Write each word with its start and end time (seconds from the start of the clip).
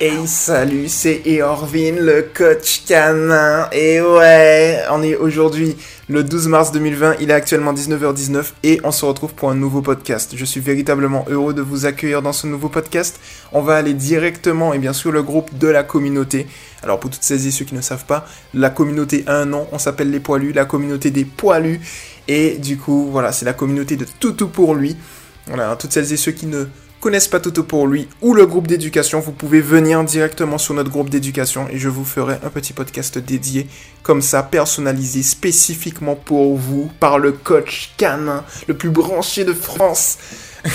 Hey 0.00 0.28
salut, 0.28 0.88
c'est 0.88 1.22
Eorvin, 1.26 1.96
le 1.98 2.30
coach 2.32 2.84
canin. 2.86 3.68
Et 3.72 4.00
ouais, 4.00 4.80
on 4.92 5.02
est 5.02 5.16
aujourd'hui 5.16 5.76
le 6.08 6.22
12 6.22 6.46
mars 6.46 6.70
2020, 6.70 7.16
il 7.18 7.30
est 7.30 7.34
actuellement 7.34 7.72
19h19 7.74 8.52
et 8.62 8.80
on 8.84 8.92
se 8.92 9.04
retrouve 9.04 9.34
pour 9.34 9.50
un 9.50 9.56
nouveau 9.56 9.82
podcast. 9.82 10.34
Je 10.36 10.44
suis 10.44 10.60
véritablement 10.60 11.26
heureux 11.28 11.52
de 11.52 11.62
vous 11.62 11.84
accueillir 11.84 12.22
dans 12.22 12.32
ce 12.32 12.46
nouveau 12.46 12.68
podcast. 12.68 13.18
On 13.50 13.60
va 13.60 13.74
aller 13.74 13.92
directement 13.92 14.72
et 14.72 14.78
bien 14.78 14.92
sûr 14.92 15.10
le 15.10 15.24
groupe 15.24 15.58
de 15.58 15.66
la 15.66 15.82
communauté. 15.82 16.46
Alors 16.84 17.00
pour 17.00 17.10
toutes 17.10 17.24
celles 17.24 17.44
et 17.48 17.50
ceux 17.50 17.64
qui 17.64 17.74
ne 17.74 17.80
savent 17.80 18.06
pas, 18.06 18.24
la 18.54 18.70
communauté 18.70 19.24
a 19.26 19.34
un 19.34 19.46
nom, 19.46 19.66
on 19.72 19.80
s'appelle 19.80 20.12
les 20.12 20.20
poilus, 20.20 20.52
la 20.52 20.64
communauté 20.64 21.10
des 21.10 21.24
poilus. 21.24 21.80
Et 22.28 22.58
du 22.58 22.76
coup, 22.76 23.08
voilà, 23.10 23.32
c'est 23.32 23.46
la 23.46 23.52
communauté 23.52 23.96
de 23.96 24.06
Toutou 24.20 24.46
pour 24.46 24.76
lui. 24.76 24.96
Voilà, 25.48 25.74
toutes 25.74 25.90
celles 25.90 26.12
et 26.12 26.16
ceux 26.16 26.30
qui 26.32 26.46
ne 26.46 26.66
connaissent 27.00 27.28
pas 27.28 27.40
Toto 27.40 27.62
pour 27.62 27.86
lui 27.86 28.08
ou 28.22 28.34
le 28.34 28.46
groupe 28.46 28.66
d'éducation, 28.66 29.20
vous 29.20 29.32
pouvez 29.32 29.60
venir 29.60 30.02
directement 30.04 30.58
sur 30.58 30.74
notre 30.74 30.90
groupe 30.90 31.10
d'éducation 31.10 31.68
et 31.70 31.78
je 31.78 31.88
vous 31.88 32.04
ferai 32.04 32.34
un 32.44 32.50
petit 32.50 32.72
podcast 32.72 33.18
dédié 33.18 33.68
comme 34.02 34.22
ça, 34.22 34.42
personnalisé 34.42 35.22
spécifiquement 35.22 36.16
pour 36.16 36.56
vous 36.56 36.90
par 36.98 37.18
le 37.18 37.32
coach 37.32 37.92
canin 37.96 38.44
le 38.66 38.74
plus 38.74 38.90
branché 38.90 39.44
de 39.44 39.52
France. 39.52 40.18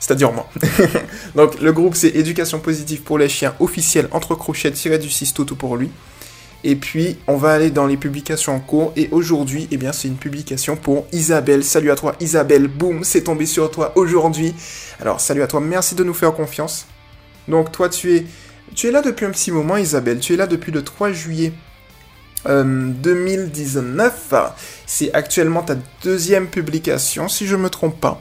C'est-à-dire 0.00 0.32
moi. 0.32 0.48
Donc 1.34 1.60
le 1.60 1.72
groupe 1.72 1.94
c'est 1.94 2.08
Éducation 2.08 2.58
positive 2.60 3.02
pour 3.02 3.18
les 3.18 3.28
chiens 3.28 3.54
officiel 3.60 4.08
entre 4.10 4.34
crochets 4.34 4.72
tiré 4.72 4.98
du 4.98 5.08
6 5.08 5.34
Toto 5.34 5.54
pour 5.54 5.76
lui. 5.76 5.90
Et 6.66 6.76
puis, 6.76 7.18
on 7.26 7.36
va 7.36 7.52
aller 7.52 7.70
dans 7.70 7.86
les 7.86 7.98
publications 7.98 8.54
en 8.54 8.60
cours. 8.60 8.94
Et 8.96 9.10
aujourd'hui, 9.12 9.68
eh 9.70 9.76
bien, 9.76 9.92
c'est 9.92 10.08
une 10.08 10.16
publication 10.16 10.76
pour 10.76 11.06
Isabelle. 11.12 11.62
Salut 11.62 11.90
à 11.90 11.94
toi, 11.94 12.16
Isabelle. 12.20 12.68
Boum, 12.68 13.04
c'est 13.04 13.24
tombé 13.24 13.44
sur 13.44 13.70
toi 13.70 13.92
aujourd'hui. 13.96 14.54
Alors, 14.98 15.20
salut 15.20 15.42
à 15.42 15.46
toi. 15.46 15.60
Merci 15.60 15.94
de 15.94 16.02
nous 16.02 16.14
faire 16.14 16.32
confiance. 16.32 16.86
Donc, 17.48 17.70
toi, 17.70 17.90
tu 17.90 18.16
es, 18.16 18.24
tu 18.74 18.88
es 18.88 18.90
là 18.90 19.02
depuis 19.02 19.26
un 19.26 19.30
petit 19.30 19.52
moment, 19.52 19.76
Isabelle. 19.76 20.20
Tu 20.20 20.32
es 20.32 20.36
là 20.36 20.46
depuis 20.46 20.72
le 20.72 20.82
3 20.82 21.12
juillet 21.12 21.52
2019. 22.46 24.28
Euh, 24.32 24.38
c'est 24.86 25.12
actuellement 25.12 25.62
ta 25.62 25.76
deuxième 26.02 26.46
publication, 26.46 27.28
si 27.28 27.46
je 27.46 27.56
me 27.56 27.68
trompe 27.68 28.00
pas. 28.00 28.20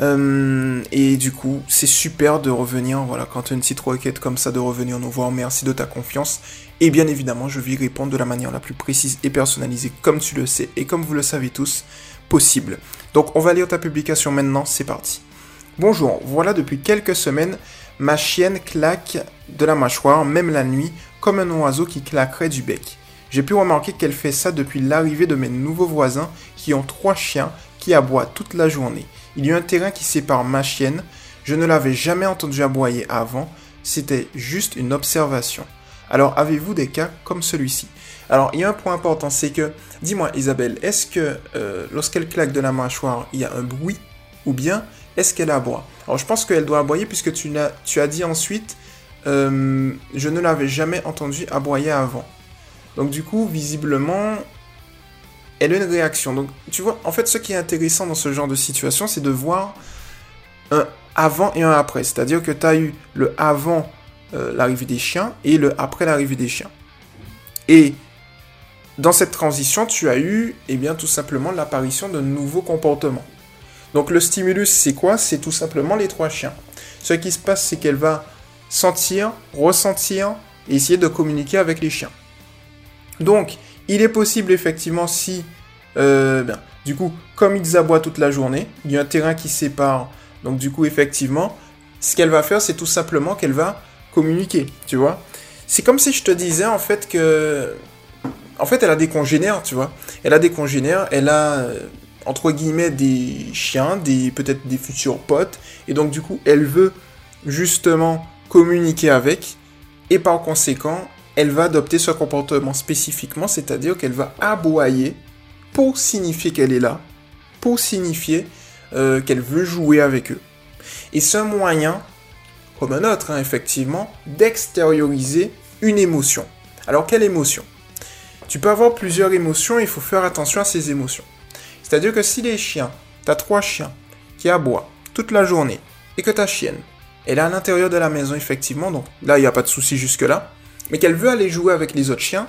Euh, 0.00 0.82
et 0.90 1.16
du 1.16 1.32
coup, 1.32 1.62
c'est 1.68 1.86
super 1.86 2.40
de 2.40 2.50
revenir, 2.50 3.00
voilà, 3.02 3.26
quand 3.26 3.42
tu 3.42 3.52
as 3.52 3.54
une 3.54 3.60
petite 3.60 3.80
requête 3.80 4.18
comme 4.18 4.36
ça, 4.36 4.50
de 4.50 4.58
revenir 4.58 4.98
nous 4.98 5.10
voir. 5.10 5.30
Merci 5.30 5.64
de 5.64 5.72
ta 5.72 5.86
confiance. 5.86 6.40
Et 6.80 6.90
bien 6.90 7.06
évidemment, 7.06 7.48
je 7.48 7.60
vais 7.60 7.72
y 7.72 7.76
répondre 7.76 8.10
de 8.10 8.16
la 8.16 8.24
manière 8.24 8.50
la 8.50 8.60
plus 8.60 8.74
précise 8.74 9.18
et 9.22 9.30
personnalisée, 9.30 9.92
comme 10.02 10.18
tu 10.18 10.34
le 10.34 10.46
sais 10.46 10.68
et 10.76 10.86
comme 10.86 11.02
vous 11.02 11.14
le 11.14 11.22
savez 11.22 11.50
tous, 11.50 11.84
possible. 12.28 12.78
Donc, 13.12 13.34
on 13.36 13.40
va 13.40 13.54
lire 13.54 13.68
ta 13.68 13.78
publication 13.78 14.32
maintenant, 14.32 14.64
c'est 14.64 14.84
parti. 14.84 15.22
Bonjour, 15.78 16.20
voilà 16.24 16.52
depuis 16.52 16.78
quelques 16.78 17.16
semaines, 17.16 17.58
ma 17.98 18.16
chienne 18.16 18.60
claque 18.60 19.18
de 19.48 19.64
la 19.64 19.74
mâchoire, 19.74 20.24
même 20.24 20.50
la 20.50 20.64
nuit, 20.64 20.92
comme 21.20 21.38
un 21.38 21.50
oiseau 21.50 21.84
qui 21.84 22.02
claquerait 22.02 22.48
du 22.48 22.62
bec. 22.62 22.98
J'ai 23.30 23.42
pu 23.42 23.54
remarquer 23.54 23.92
qu'elle 23.92 24.12
fait 24.12 24.30
ça 24.30 24.52
depuis 24.52 24.80
l'arrivée 24.80 25.26
de 25.26 25.34
mes 25.34 25.48
nouveaux 25.48 25.86
voisins 25.86 26.30
qui 26.56 26.74
ont 26.74 26.82
trois 26.82 27.14
chiens 27.14 27.50
qui 27.80 27.92
aboient 27.92 28.26
toute 28.26 28.54
la 28.54 28.68
journée. 28.68 29.06
Il 29.36 29.46
y 29.46 29.52
a 29.52 29.56
un 29.56 29.62
terrain 29.62 29.90
qui 29.90 30.04
sépare 30.04 30.44
ma 30.44 30.62
chienne. 30.62 31.02
Je 31.44 31.54
ne 31.54 31.66
l'avais 31.66 31.94
jamais 31.94 32.26
entendu 32.26 32.62
aboyer 32.62 33.06
avant. 33.08 33.50
C'était 33.82 34.28
juste 34.34 34.76
une 34.76 34.92
observation. 34.92 35.66
Alors, 36.10 36.38
avez-vous 36.38 36.74
des 36.74 36.88
cas 36.88 37.10
comme 37.24 37.42
celui-ci? 37.42 37.88
Alors, 38.30 38.50
il 38.54 38.60
y 38.60 38.64
a 38.64 38.70
un 38.70 38.74
point 38.74 38.94
important, 38.94 39.30
c'est 39.30 39.50
que, 39.50 39.72
dis-moi 40.02 40.30
Isabelle, 40.34 40.78
est-ce 40.82 41.06
que 41.06 41.36
euh, 41.56 41.86
lorsqu'elle 41.92 42.28
claque 42.28 42.52
de 42.52 42.60
la 42.60 42.72
mâchoire, 42.72 43.26
il 43.32 43.40
y 43.40 43.44
a 43.44 43.52
un 43.52 43.62
bruit? 43.62 43.98
Ou 44.46 44.52
bien 44.52 44.84
est-ce 45.16 45.34
qu'elle 45.34 45.50
aboie? 45.50 45.86
Alors, 46.06 46.18
je 46.18 46.26
pense 46.26 46.44
qu'elle 46.44 46.64
doit 46.64 46.80
aboyer 46.80 47.06
puisque 47.06 47.32
tu, 47.32 47.52
as, 47.58 48.06
dit 48.06 48.24
ensuite, 48.24 48.76
euh, 49.26 49.92
je 50.14 50.28
ne 50.28 50.40
l'avais 50.40 50.68
jamais 50.68 51.02
entendu 51.04 51.46
aboyer 51.50 51.90
avant. 51.90 52.26
Donc, 52.96 53.10
du 53.10 53.22
coup, 53.22 53.48
visiblement, 53.48 54.36
elle 55.64 55.74
a 55.74 55.76
une 55.76 55.90
réaction. 55.90 56.32
Donc, 56.32 56.48
tu 56.70 56.82
vois, 56.82 56.98
en 57.04 57.12
fait, 57.12 57.26
ce 57.28 57.38
qui 57.38 57.52
est 57.52 57.56
intéressant 57.56 58.06
dans 58.06 58.14
ce 58.14 58.32
genre 58.32 58.48
de 58.48 58.54
situation, 58.54 59.06
c'est 59.06 59.20
de 59.20 59.30
voir 59.30 59.74
un 60.70 60.86
avant 61.14 61.52
et 61.54 61.62
un 61.62 61.72
après. 61.72 62.04
C'est-à-dire 62.04 62.42
que 62.42 62.50
tu 62.50 62.66
as 62.66 62.74
eu 62.76 62.94
le 63.14 63.34
avant 63.38 63.90
euh, 64.34 64.52
l'arrivée 64.54 64.86
des 64.86 64.98
chiens 64.98 65.34
et 65.44 65.58
le 65.58 65.78
après 65.80 66.06
l'arrivée 66.06 66.36
des 66.36 66.48
chiens. 66.48 66.70
Et 67.68 67.94
dans 68.98 69.12
cette 69.12 69.30
transition, 69.30 69.86
tu 69.86 70.08
as 70.08 70.18
eu, 70.18 70.54
eh 70.68 70.76
bien, 70.76 70.94
tout 70.94 71.06
simplement 71.06 71.50
l'apparition 71.50 72.08
de 72.08 72.20
nouveaux 72.20 72.62
comportements. 72.62 73.24
Donc 73.92 74.10
le 74.10 74.20
stimulus, 74.20 74.70
c'est 74.70 74.94
quoi? 74.94 75.16
C'est 75.16 75.38
tout 75.38 75.52
simplement 75.52 75.94
les 75.96 76.08
trois 76.08 76.28
chiens. 76.28 76.52
Ce 77.00 77.14
qui 77.14 77.30
se 77.30 77.38
passe, 77.38 77.64
c'est 77.64 77.76
qu'elle 77.76 77.94
va 77.94 78.24
sentir, 78.68 79.32
ressentir 79.52 80.34
et 80.68 80.76
essayer 80.76 80.98
de 80.98 81.06
communiquer 81.06 81.58
avec 81.58 81.80
les 81.80 81.90
chiens. 81.90 82.10
Donc, 83.20 83.58
il 83.88 84.02
est 84.02 84.08
possible 84.08 84.52
effectivement 84.52 85.06
si, 85.06 85.44
euh, 85.96 86.44
du 86.84 86.94
coup, 86.94 87.12
comme 87.36 87.56
ils 87.56 87.76
aboient 87.76 88.00
toute 88.00 88.18
la 88.18 88.30
journée, 88.30 88.66
il 88.84 88.92
y 88.92 88.96
a 88.96 89.00
un 89.00 89.04
terrain 89.04 89.34
qui 89.34 89.48
sépare. 89.48 90.10
Donc 90.42 90.58
du 90.58 90.70
coup, 90.70 90.84
effectivement, 90.84 91.56
ce 92.00 92.16
qu'elle 92.16 92.30
va 92.30 92.42
faire, 92.42 92.60
c'est 92.60 92.74
tout 92.74 92.86
simplement 92.86 93.34
qu'elle 93.34 93.52
va 93.52 93.82
communiquer, 94.12 94.66
tu 94.86 94.96
vois. 94.96 95.20
C'est 95.66 95.82
comme 95.82 95.98
si 95.98 96.12
je 96.12 96.22
te 96.22 96.30
disais 96.30 96.66
en 96.66 96.78
fait 96.78 97.08
que, 97.08 97.74
en 98.58 98.66
fait, 98.66 98.82
elle 98.82 98.90
a 98.90 98.96
des 98.96 99.08
congénères, 99.08 99.62
tu 99.62 99.74
vois. 99.74 99.92
Elle 100.22 100.32
a 100.32 100.38
des 100.38 100.50
congénères, 100.50 101.08
elle 101.10 101.28
a 101.28 101.54
euh, 101.54 101.80
entre 102.26 102.52
guillemets 102.52 102.90
des 102.90 103.48
chiens, 103.52 103.98
peut-être 104.34 104.66
des 104.66 104.78
futurs 104.78 105.18
potes, 105.18 105.58
et 105.88 105.94
donc 105.94 106.10
du 106.10 106.22
coup, 106.22 106.40
elle 106.44 106.64
veut 106.64 106.92
justement 107.46 108.26
communiquer 108.48 109.10
avec, 109.10 109.56
et 110.10 110.18
par 110.18 110.40
conséquent, 110.42 111.08
elle 111.36 111.50
va 111.50 111.64
adopter 111.64 111.98
ce 111.98 112.10
comportement 112.10 112.74
spécifiquement, 112.74 113.48
c'est-à-dire 113.48 113.96
qu'elle 113.96 114.12
va 114.12 114.34
aboyer 114.40 115.16
pour 115.72 115.98
signifier 115.98 116.52
qu'elle 116.52 116.72
est 116.72 116.80
là, 116.80 117.00
pour 117.60 117.80
signifier 117.80 118.46
euh, 118.94 119.20
qu'elle 119.20 119.40
veut 119.40 119.64
jouer 119.64 120.00
avec 120.00 120.30
eux. 120.30 120.40
Et 121.12 121.20
c'est 121.20 121.38
un 121.38 121.44
moyen 121.44 122.02
comme 122.78 122.92
un 122.92 123.04
autre, 123.04 123.30
hein, 123.30 123.38
effectivement, 123.38 124.12
d'extérioriser 124.26 125.52
une 125.80 125.98
émotion. 125.98 126.44
Alors, 126.86 127.06
quelle 127.06 127.22
émotion? 127.22 127.64
Tu 128.48 128.58
peux 128.58 128.68
avoir 128.68 128.94
plusieurs 128.94 129.32
émotions, 129.32 129.78
il 129.78 129.86
faut 129.86 130.00
faire 130.00 130.24
attention 130.24 130.60
à 130.60 130.64
ces 130.64 130.90
émotions. 130.90 131.24
C'est-à-dire 131.82 132.12
que 132.12 132.22
si 132.22 132.42
les 132.42 132.58
chiens, 132.58 132.90
tu 133.24 133.30
as 133.30 133.36
trois 133.36 133.60
chiens 133.60 133.92
qui 134.38 134.50
aboient 134.50 134.88
toute 135.14 135.30
la 135.30 135.44
journée, 135.44 135.80
et 136.16 136.22
que 136.22 136.30
ta 136.30 136.46
chienne, 136.46 136.78
elle 137.26 137.38
est 137.38 137.42
à 137.42 137.48
l'intérieur 137.48 137.90
de 137.90 137.96
la 137.96 138.08
maison, 138.08 138.34
effectivement, 138.34 138.90
donc 138.90 139.04
là, 139.22 139.38
il 139.38 139.40
n'y 139.40 139.46
a 139.46 139.52
pas 139.52 139.62
de 139.62 139.68
souci 139.68 139.96
jusque-là, 139.96 140.52
mais 140.90 140.98
qu'elle 140.98 141.14
veut 141.14 141.28
aller 141.28 141.48
jouer 141.48 141.72
avec 141.72 141.94
les 141.94 142.10
autres 142.10 142.20
chiens, 142.20 142.46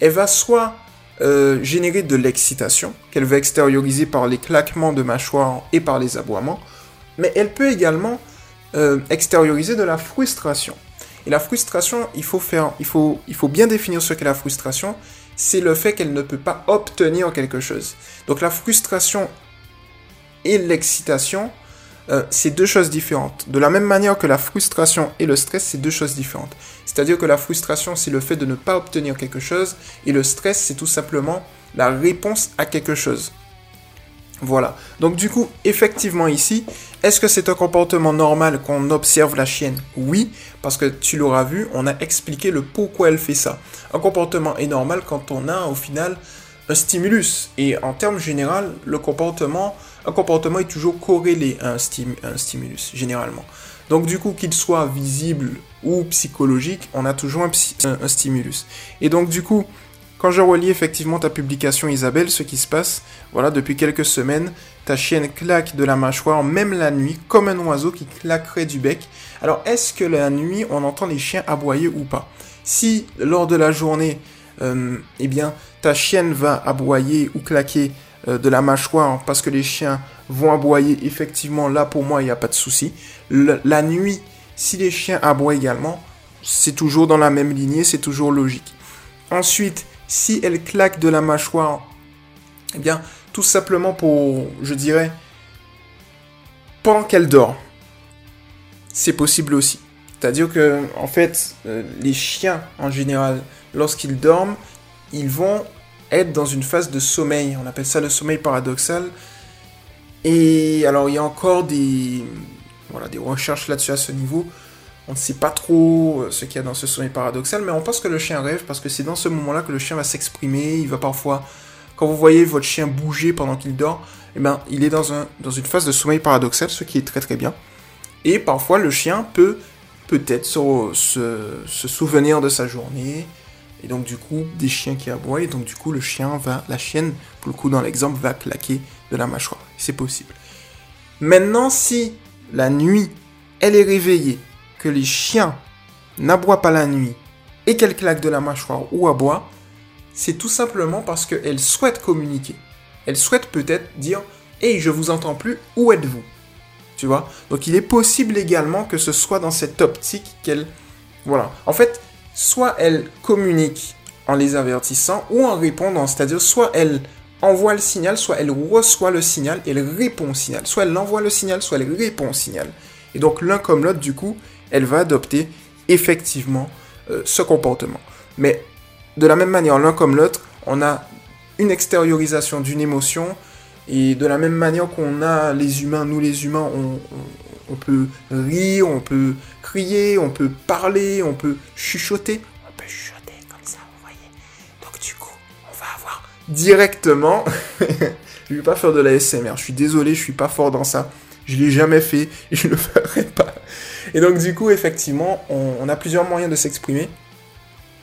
elle 0.00 0.12
va 0.12 0.26
soit 0.26 0.74
euh, 1.20 1.62
générer 1.62 2.02
de 2.02 2.16
l'excitation, 2.16 2.94
qu'elle 3.10 3.24
va 3.24 3.36
extérioriser 3.36 4.06
par 4.06 4.26
les 4.26 4.38
claquements 4.38 4.92
de 4.92 5.02
mâchoire 5.02 5.62
et 5.72 5.80
par 5.80 5.98
les 5.98 6.16
aboiements, 6.16 6.60
mais 7.16 7.32
elle 7.34 7.52
peut 7.52 7.70
également 7.70 8.20
euh, 8.74 8.98
extérioriser 9.10 9.76
de 9.76 9.82
la 9.82 9.98
frustration. 9.98 10.76
Et 11.26 11.30
la 11.30 11.40
frustration, 11.40 12.08
il 12.14 12.24
faut 12.24 12.38
faire, 12.38 12.72
il 12.78 12.86
faut, 12.86 13.20
il 13.28 13.34
faut 13.34 13.48
bien 13.48 13.66
définir 13.66 14.00
ce 14.00 14.14
qu'est 14.14 14.24
la 14.24 14.34
frustration. 14.34 14.94
C'est 15.36 15.60
le 15.60 15.74
fait 15.74 15.92
qu'elle 15.92 16.12
ne 16.12 16.22
peut 16.22 16.38
pas 16.38 16.64
obtenir 16.68 17.32
quelque 17.32 17.60
chose. 17.60 17.96
Donc 18.26 18.40
la 18.40 18.50
frustration 18.50 19.28
et 20.44 20.58
l'excitation, 20.58 21.50
euh, 22.10 22.22
c'est 22.30 22.50
deux 22.50 22.66
choses 22.66 22.90
différentes. 22.90 23.46
De 23.48 23.58
la 23.58 23.70
même 23.70 23.84
manière 23.84 24.16
que 24.16 24.26
la 24.26 24.38
frustration 24.38 25.10
et 25.18 25.26
le 25.26 25.36
stress, 25.36 25.64
c'est 25.64 25.80
deux 25.80 25.90
choses 25.90 26.14
différentes. 26.14 26.56
C'est-à-dire 26.86 27.18
que 27.18 27.26
la 27.26 27.36
frustration, 27.36 27.96
c'est 27.96 28.10
le 28.10 28.20
fait 28.20 28.36
de 28.36 28.46
ne 28.46 28.54
pas 28.54 28.76
obtenir 28.76 29.16
quelque 29.16 29.40
chose, 29.40 29.76
et 30.06 30.12
le 30.12 30.22
stress, 30.22 30.58
c'est 30.58 30.74
tout 30.74 30.86
simplement 30.86 31.42
la 31.74 31.90
réponse 31.90 32.50
à 32.56 32.66
quelque 32.66 32.94
chose. 32.94 33.32
Voilà. 34.40 34.76
Donc 35.00 35.16
du 35.16 35.28
coup, 35.28 35.48
effectivement 35.64 36.28
ici, 36.28 36.64
est-ce 37.02 37.20
que 37.20 37.28
c'est 37.28 37.48
un 37.48 37.54
comportement 37.54 38.12
normal 38.12 38.60
qu'on 38.62 38.90
observe 38.90 39.34
la 39.36 39.44
chienne? 39.44 39.80
Oui, 39.96 40.32
parce 40.62 40.76
que 40.76 40.86
tu 40.86 41.16
l'auras 41.16 41.44
vu, 41.44 41.68
on 41.74 41.86
a 41.86 41.98
expliqué 41.98 42.50
le 42.50 42.62
pourquoi 42.62 43.08
elle 43.08 43.18
fait 43.18 43.34
ça. 43.34 43.58
Un 43.92 43.98
comportement 43.98 44.56
est 44.56 44.68
normal 44.68 45.02
quand 45.06 45.30
on 45.32 45.48
a 45.48 45.66
au 45.66 45.74
final 45.74 46.16
un 46.68 46.74
stimulus. 46.74 47.50
Et 47.58 47.76
en 47.82 47.92
termes 47.94 48.18
général, 48.18 48.72
le 48.84 48.98
comportement, 48.98 49.76
un 50.08 50.12
comportement 50.12 50.58
est 50.58 50.68
toujours 50.68 50.98
corrélé 50.98 51.58
à 51.60 51.74
un, 51.74 51.78
stimulus, 51.78 52.92
généralement. 52.94 53.44
Donc 53.90 54.06
du 54.06 54.18
coup, 54.18 54.32
qu'il 54.32 54.54
soit 54.54 54.86
visible 54.86 55.56
ou 55.84 56.02
psychologique, 56.04 56.88
on 56.94 57.04
a 57.04 57.12
toujours 57.12 57.42
un 57.44 58.08
stimulus. 58.08 58.66
Et 59.02 59.10
donc 59.10 59.28
du 59.28 59.42
coup, 59.42 59.66
quand 60.16 60.30
je 60.30 60.40
relis 60.40 60.70
effectivement 60.70 61.18
ta 61.18 61.28
publication 61.28 61.88
Isabelle, 61.88 62.30
ce 62.30 62.42
qui 62.42 62.56
se 62.56 62.66
passe, 62.66 63.02
voilà, 63.32 63.50
depuis 63.50 63.76
quelques 63.76 64.04
semaines, 64.06 64.52
ta 64.86 64.96
chienne 64.96 65.28
claque 65.28 65.76
de 65.76 65.84
la 65.84 65.94
mâchoire, 65.94 66.42
même 66.42 66.72
la 66.72 66.90
nuit, 66.90 67.18
comme 67.28 67.48
un 67.48 67.58
oiseau 67.58 67.92
qui 67.92 68.06
claquerait 68.06 68.66
du 68.66 68.78
bec. 68.78 69.06
Alors, 69.42 69.62
est-ce 69.66 69.92
que 69.92 70.04
la 70.04 70.30
nuit, 70.30 70.64
on 70.70 70.84
entend 70.84 71.06
les 71.06 71.18
chiens 71.18 71.44
aboyer 71.46 71.88
ou 71.88 72.04
pas? 72.04 72.28
Si, 72.64 73.06
lors 73.18 73.46
de 73.46 73.56
la 73.56 73.72
journée, 73.72 74.18
euh, 74.62 74.96
eh 75.20 75.28
bien, 75.28 75.52
ta 75.82 75.92
chienne 75.92 76.32
va 76.32 76.62
aboyer 76.66 77.30
ou 77.34 77.40
claquer 77.40 77.92
de 78.26 78.48
la 78.48 78.62
mâchoire 78.62 79.22
parce 79.24 79.42
que 79.42 79.50
les 79.50 79.62
chiens 79.62 80.00
vont 80.28 80.52
aboyer. 80.52 80.98
Effectivement, 81.04 81.68
là, 81.68 81.84
pour 81.84 82.04
moi, 82.04 82.22
il 82.22 82.26
n'y 82.26 82.30
a 82.30 82.36
pas 82.36 82.48
de 82.48 82.54
souci. 82.54 82.92
la 83.30 83.82
nuit, 83.82 84.20
si 84.56 84.76
les 84.76 84.90
chiens 84.90 85.20
aboient 85.22 85.54
également, 85.54 86.02
c'est 86.42 86.74
toujours 86.74 87.06
dans 87.06 87.16
la 87.16 87.30
même 87.30 87.52
lignée, 87.52 87.84
c'est 87.84 87.98
toujours 87.98 88.32
logique. 88.32 88.74
Ensuite, 89.30 89.86
si 90.06 90.40
elle 90.42 90.62
claque 90.62 90.98
de 90.98 91.08
la 91.08 91.20
mâchoire, 91.20 91.86
eh 92.74 92.78
bien, 92.78 93.02
tout 93.32 93.42
simplement 93.42 93.92
pour, 93.92 94.46
je 94.62 94.74
dirais, 94.74 95.12
pendant 96.82 97.04
qu'elle 97.04 97.28
dort, 97.28 97.56
c'est 98.92 99.12
possible 99.12 99.54
aussi. 99.54 99.80
C'est-à-dire 100.18 100.52
que, 100.52 100.82
en 100.96 101.06
fait, 101.06 101.54
euh, 101.66 101.82
les 102.00 102.14
chiens, 102.14 102.62
en 102.78 102.90
général, 102.90 103.42
lorsqu'ils 103.74 104.18
dorment, 104.18 104.56
ils 105.12 105.28
vont 105.28 105.64
être 106.10 106.32
dans 106.32 106.46
une 106.46 106.62
phase 106.62 106.90
de 106.90 107.00
sommeil. 107.00 107.56
On 107.62 107.66
appelle 107.66 107.86
ça 107.86 108.00
le 108.00 108.08
sommeil 108.08 108.38
paradoxal. 108.38 109.04
Et 110.24 110.84
alors, 110.86 111.08
il 111.08 111.14
y 111.14 111.18
a 111.18 111.24
encore 111.24 111.64
des, 111.64 112.24
voilà, 112.90 113.08
des 113.08 113.18
recherches 113.18 113.68
là-dessus 113.68 113.92
à 113.92 113.96
ce 113.96 114.12
niveau. 114.12 114.46
On 115.06 115.12
ne 115.12 115.16
sait 115.16 115.34
pas 115.34 115.50
trop 115.50 116.22
euh, 116.22 116.30
ce 116.30 116.44
qu'il 116.44 116.56
y 116.56 116.58
a 116.58 116.62
dans 116.62 116.74
ce 116.74 116.86
sommeil 116.86 117.10
paradoxal, 117.10 117.62
mais 117.62 117.72
on 117.72 117.80
pense 117.80 118.00
que 118.00 118.08
le 118.08 118.18
chien 118.18 118.42
rêve 118.42 118.64
parce 118.66 118.78
que 118.78 118.88
c'est 118.88 119.04
dans 119.04 119.16
ce 119.16 119.28
moment-là 119.30 119.62
que 119.62 119.72
le 119.72 119.78
chien 119.78 119.96
va 119.96 120.04
s'exprimer. 120.04 120.76
Il 120.76 120.88
va 120.88 120.98
parfois, 120.98 121.44
quand 121.96 122.06
vous 122.06 122.16
voyez 122.16 122.44
votre 122.44 122.66
chien 122.66 122.86
bouger 122.86 123.32
pendant 123.32 123.56
qu'il 123.56 123.74
dort, 123.74 124.06
eh 124.36 124.40
ben, 124.40 124.60
il 124.70 124.84
est 124.84 124.90
dans, 124.90 125.12
un, 125.12 125.26
dans 125.40 125.50
une 125.50 125.64
phase 125.64 125.86
de 125.86 125.92
sommeil 125.92 126.18
paradoxal, 126.18 126.68
ce 126.68 126.84
qui 126.84 126.98
est 126.98 127.06
très 127.06 127.20
très 127.20 127.36
bien. 127.36 127.54
Et 128.24 128.38
parfois, 128.38 128.78
le 128.78 128.90
chien 128.90 129.26
peut 129.32 129.58
peut-être 130.08 130.44
se, 130.44 130.90
se, 131.66 131.88
souvenir 131.88 132.40
de 132.40 132.48
sa 132.48 132.66
journée, 132.66 133.26
et 133.82 133.88
donc 133.88 134.04
du 134.04 134.16
coup, 134.16 134.44
des 134.58 134.68
chiens 134.68 134.96
qui 134.96 135.10
aboient, 135.10 135.42
et 135.42 135.46
donc 135.46 135.64
du 135.64 135.74
coup, 135.74 135.92
le 135.92 136.00
chien 136.00 136.36
va, 136.38 136.64
la 136.68 136.78
chienne, 136.78 137.14
pour 137.40 137.52
le 137.52 137.56
coup 137.56 137.70
dans 137.70 137.80
l'exemple, 137.80 138.18
va 138.20 138.34
claquer 138.34 138.80
de 139.10 139.16
la 139.16 139.26
mâchoire. 139.26 139.60
C'est 139.76 139.92
possible. 139.92 140.34
Maintenant, 141.20 141.70
si 141.70 142.14
la 142.52 142.70
nuit, 142.70 143.10
elle 143.60 143.76
est 143.76 143.84
réveillée, 143.84 144.38
que 144.78 144.88
les 144.88 145.04
chiens 145.04 145.56
n'aboient 146.18 146.62
pas 146.62 146.70
la 146.70 146.86
nuit, 146.86 147.14
et 147.66 147.76
qu'elle 147.76 147.94
claque 147.94 148.20
de 148.20 148.28
la 148.28 148.40
mâchoire 148.40 148.92
ou 148.92 149.08
aboie, 149.08 149.48
c'est 150.14 150.34
tout 150.34 150.48
simplement 150.48 151.02
parce 151.02 151.26
qu'elle 151.26 151.60
souhaite 151.60 152.00
communiquer. 152.00 152.56
Elle 153.06 153.16
souhaite 153.16 153.46
peut-être 153.46 153.88
dire 153.98 154.22
Hey, 154.60 154.80
je 154.80 154.90
vous 154.90 155.10
entends 155.10 155.34
plus, 155.34 155.58
où 155.76 155.92
êtes-vous? 155.92 156.22
Tu 156.96 157.06
vois? 157.06 157.30
Donc 157.50 157.68
il 157.68 157.76
est 157.76 157.82
possible 157.82 158.36
également 158.36 158.84
que 158.84 158.98
ce 158.98 159.12
soit 159.12 159.38
dans 159.38 159.52
cette 159.52 159.80
optique 159.80 160.34
qu'elle. 160.42 160.66
Voilà. 161.24 161.52
En 161.66 161.72
fait, 161.72 162.00
soit 162.38 162.76
elle 162.78 163.04
communique 163.24 163.96
en 164.28 164.36
les 164.36 164.54
avertissant 164.54 165.24
ou 165.28 165.44
en 165.44 165.56
répondant, 165.56 166.06
c'est-à-dire 166.06 166.40
soit 166.40 166.70
elle 166.72 167.00
envoie 167.42 167.72
le 167.72 167.80
signal, 167.80 168.16
soit 168.16 168.36
elle 168.38 168.52
reçoit 168.52 169.10
le 169.10 169.20
signal 169.20 169.60
et 169.66 169.70
elle 169.72 169.80
répond 169.80 170.30
au 170.30 170.34
signal. 170.34 170.64
Soit 170.64 170.84
elle 170.84 170.96
envoie 170.96 171.20
le 171.20 171.30
signal, 171.30 171.62
soit 171.62 171.78
elle 171.78 171.92
répond 171.92 172.30
au 172.30 172.32
signal. 172.32 172.70
Et 173.16 173.18
donc 173.18 173.42
l'un 173.42 173.58
comme 173.58 173.82
l'autre, 173.82 173.98
du 173.98 174.12
coup, 174.12 174.36
elle 174.70 174.84
va 174.84 174.98
adopter 174.98 175.48
effectivement 175.88 176.70
euh, 177.10 177.22
ce 177.24 177.42
comportement. 177.42 178.00
Mais 178.36 178.62
de 179.16 179.26
la 179.26 179.34
même 179.34 179.50
manière, 179.50 179.80
l'un 179.80 179.92
comme 179.92 180.14
l'autre, 180.14 180.42
on 180.64 180.80
a 180.80 181.08
une 181.58 181.72
extériorisation 181.72 182.60
d'une 182.60 182.80
émotion. 182.80 183.34
Et 183.88 184.14
de 184.14 184.26
la 184.26 184.38
même 184.38 184.52
manière 184.52 184.88
qu'on 184.88 185.22
a 185.22 185.52
les 185.54 185.82
humains, 185.82 186.04
nous 186.04 186.20
les 186.20 186.44
humains, 186.44 186.70
on, 186.72 187.00
on 187.16 187.47
peut 187.76 188.06
rire, 188.30 188.88
on 188.88 189.00
peut 189.00 189.34
crier, 189.62 190.18
on 190.18 190.30
peut 190.30 190.50
parler, 190.66 191.22
on 191.22 191.34
peut 191.34 191.56
chuchoter. 191.76 192.40
On 192.68 192.72
peut 192.76 192.88
chuchoter 192.88 193.34
comme 193.48 193.58
ça, 193.62 193.78
vous 193.94 194.02
voyez. 194.02 194.16
Donc 194.82 195.00
du 195.00 195.14
coup, 195.14 195.36
on 195.70 195.76
va 195.78 195.86
avoir 195.96 196.28
directement... 196.48 197.44
je 198.50 198.54
vais 198.54 198.62
pas 198.62 198.76
faire 198.76 198.92
de 198.92 199.00
la 199.00 199.18
SMR, 199.18 199.56
je 199.56 199.62
suis 199.62 199.72
désolé, 199.72 200.14
je 200.14 200.22
suis 200.22 200.32
pas 200.32 200.48
fort 200.48 200.70
dans 200.70 200.84
ça. 200.84 201.10
Je 201.44 201.56
l'ai 201.56 201.70
jamais 201.70 202.00
fait, 202.00 202.28
je 202.52 202.68
le 202.68 202.76
ferai 202.76 203.24
pas. 203.24 203.54
Et 204.14 204.20
donc 204.20 204.38
du 204.38 204.54
coup, 204.54 204.70
effectivement, 204.70 205.44
on, 205.48 205.88
a 205.88 205.96
plusieurs 205.96 206.28
moyens 206.28 206.50
de 206.50 206.56
s'exprimer. 206.56 207.08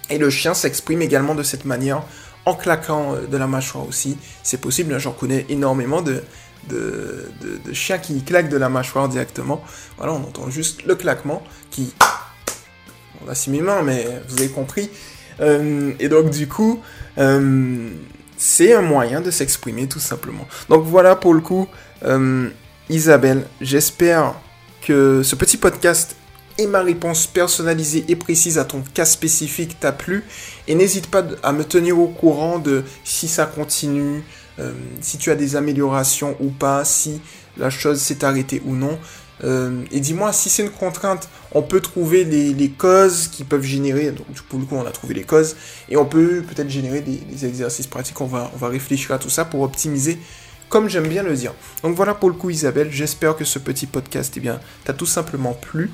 Et 0.09 0.18
le 0.18 0.29
chien 0.29 0.53
s'exprime 0.53 1.01
également 1.01 1.33
de 1.33 1.44
cette 1.44 1.65
manière, 1.65 2.03
en 2.45 2.53
claquant 2.53 3.15
euh, 3.15 3.25
de 3.25 3.38
la 3.38 3.47
mâchoire 3.47 3.88
aussi. 3.88 4.18
C'est 4.44 4.61
possible, 4.61 4.94
hein, 4.94 5.00
j'en 5.00 5.13
connais 5.13 5.45
énormément 5.50 6.03
de, 6.03 6.21
de, 6.69 7.73
chiens 7.73 7.97
qui 7.97 8.23
claquent 8.23 8.50
de 8.50 8.57
la 8.57 8.69
mâchoire 8.69 9.09
directement. 9.09 9.63
Voilà, 9.97 10.13
on 10.13 10.23
entend 10.23 10.50
juste 10.50 10.85
le 10.85 10.95
claquement 10.95 11.44
qui... 11.71 11.94
On 13.25 13.29
a 13.29 13.35
si 13.35 13.50
mes 13.50 13.62
mais 13.62 14.07
vous 14.27 14.38
avez 14.39 14.50
compris. 14.50 14.89
Euh, 15.39 15.94
et 16.00 16.09
donc 16.09 16.29
du 16.29 16.47
coup, 16.47 16.81
euh, 17.17 17.89
c'est 18.38 18.73
un 18.73 18.81
moyen 18.81 19.21
de 19.21 19.31
s'exprimer 19.31 19.88
tout 19.88 20.00
simplement. 20.00 20.47
Donc 20.69 20.83
voilà 20.85 21.15
pour 21.15 21.33
le 21.33 21.41
coup, 21.41 21.67
Isabelle, 22.89 23.47
j'espère 23.61 24.35
que 24.81 25.23
ce 25.23 25.35
petit 25.35 25.57
podcast 25.57 26.15
et 26.57 26.68
ma 26.68 26.81
réponse 26.81 27.27
personnalisée 27.27 28.06
et 28.07 28.15
précise 28.15 28.57
à 28.57 28.65
ton 28.65 28.81
cas 28.94 29.06
spécifique 29.06 29.79
t'a 29.79 29.91
plu. 29.91 30.23
Et 30.68 30.75
n'hésite 30.75 31.07
pas 31.07 31.23
à 31.44 31.51
me 31.51 31.63
tenir 31.63 32.00
au 32.00 32.07
courant 32.07 32.59
de 32.59 32.83
si 33.03 33.27
ça 33.27 33.45
continue, 33.45 34.23
euh, 34.60 34.72
si 35.02 35.18
tu 35.18 35.31
as 35.31 35.36
des 35.36 35.56
améliorations 35.56 36.36
ou 36.40 36.50
pas, 36.50 36.86
si 36.86 37.22
la 37.57 37.69
chose 37.69 38.00
s'est 38.00 38.24
arrêtée 38.24 38.62
ou 38.66 38.75
non. 38.75 38.98
Euh, 39.44 39.84
et 39.92 40.00
dis-moi 40.00 40.31
si 40.31 40.50
c'est 40.50 40.63
une 40.63 40.69
contrainte, 40.69 41.28
on 41.52 41.62
peut 41.62 41.81
trouver 41.81 42.24
les, 42.24 42.69
causes 42.69 43.28
qui 43.28 43.44
peuvent 43.44 43.63
générer. 43.63 44.12
Donc 44.12 44.28
pour 44.50 44.60
le 44.60 44.66
coup, 44.66 44.75
on 44.75 44.86
a 44.86 44.92
trouvé 44.92 45.13
les 45.13 45.24
causes 45.24 45.56
et 45.90 45.98
on 45.98 46.06
peut 46.06 46.42
peut-être 46.42 46.69
générer 46.69 47.02
des, 47.02 47.46
exercices 47.46 47.88
pratiques. 47.88 48.19
On 48.22 48.28
va, 48.28 48.52
on 48.60 48.68
réfléchir 48.68 49.12
à 49.12 49.19
tout 49.19 49.30
ça 49.30 49.46
pour 49.46 49.62
optimiser 49.62 50.18
comme 50.69 50.90
j'aime 50.90 51.07
bien 51.07 51.24
le 51.24 51.36
dire. 51.36 51.54
Donc 51.84 51.96
voilà 51.96 52.13
pour 52.13 52.30
le 52.30 52.36
coup 52.36 52.50
Isabelle, 52.50 52.90
j'espère 52.92 53.36
que 53.36 53.46
ce 53.46 53.60
petit 53.60 53.86
podcast 53.86 54.34
eh 54.36 54.40
bien, 54.40 54.60
t'a 54.84 54.94
tout 54.94 55.06
simplement 55.06 55.54
plu. 55.54 55.92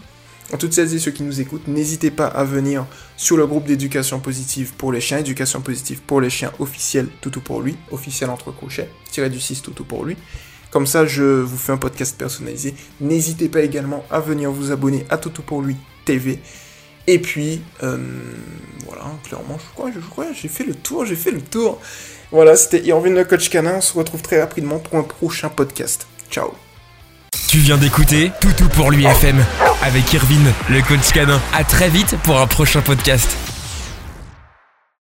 En 0.53 0.57
toutes 0.57 0.73
celles 0.73 0.93
et 0.93 0.99
ceux 0.99 1.11
qui 1.11 1.23
nous 1.23 1.39
écoutent, 1.39 1.67
n'hésitez 1.67 2.11
pas 2.11 2.27
à 2.27 2.43
venir 2.43 2.85
sur 3.15 3.37
le 3.37 3.47
groupe 3.47 3.65
d'éducation 3.65 4.19
positive 4.19 4.73
pour 4.77 4.91
les 4.91 4.99
chiens, 4.99 5.19
éducation 5.19 5.61
positive 5.61 6.01
pour 6.01 6.19
les 6.19 6.29
chiens 6.29 6.51
officiel 6.59 7.07
toutou 7.21 7.39
pour 7.39 7.61
lui, 7.61 7.77
officiel 7.91 8.29
entre 8.29 8.51
crochets, 8.51 8.89
tiré 9.11 9.29
du 9.29 9.39
6 9.39 9.61
toutou 9.61 9.85
pour 9.85 10.03
lui. 10.03 10.17
Comme 10.71 10.87
ça, 10.87 11.05
je 11.05 11.23
vous 11.23 11.57
fais 11.57 11.73
un 11.73 11.77
podcast 11.77 12.17
personnalisé. 12.17 12.73
N'hésitez 13.01 13.49
pas 13.49 13.61
également 13.61 14.05
à 14.09 14.21
venir 14.21 14.51
vous 14.51 14.71
abonner 14.71 15.05
à 15.09 15.17
Toutou 15.17 15.41
pour 15.41 15.61
lui 15.61 15.75
TV. 16.05 16.39
Et 17.07 17.19
puis, 17.19 17.61
euh, 17.83 17.97
voilà, 18.85 19.03
clairement, 19.23 19.57
je 19.57 19.73
crois, 19.73 19.91
je 19.93 19.99
crois, 19.99 20.27
j'ai 20.33 20.47
fait 20.47 20.63
le 20.63 20.73
tour, 20.73 21.05
j'ai 21.05 21.17
fait 21.17 21.31
le 21.31 21.41
tour. 21.41 21.81
Voilà, 22.31 22.55
c'était 22.55 22.81
Irvine 22.85 23.15
le 23.15 23.25
coach 23.25 23.49
canin. 23.49 23.75
On 23.75 23.81
se 23.81 23.97
retrouve 23.97 24.21
très 24.21 24.39
rapidement 24.39 24.79
pour 24.79 24.97
un 24.97 25.03
prochain 25.03 25.49
podcast. 25.49 26.07
Ciao. 26.29 26.53
Tu 27.49 27.57
viens 27.57 27.77
d'écouter 27.77 28.31
Toutou 28.39 28.69
pour 28.69 28.91
lui 28.91 29.05
FM 29.05 29.43
avec 29.83 30.13
Irvine 30.13 30.53
le 30.69 30.81
coach 30.81 31.11
canin. 31.13 31.39
À 31.53 31.63
très 31.63 31.89
vite 31.89 32.15
pour 32.23 32.39
un 32.39 32.47
prochain 32.47 32.81
podcast. 32.81 33.50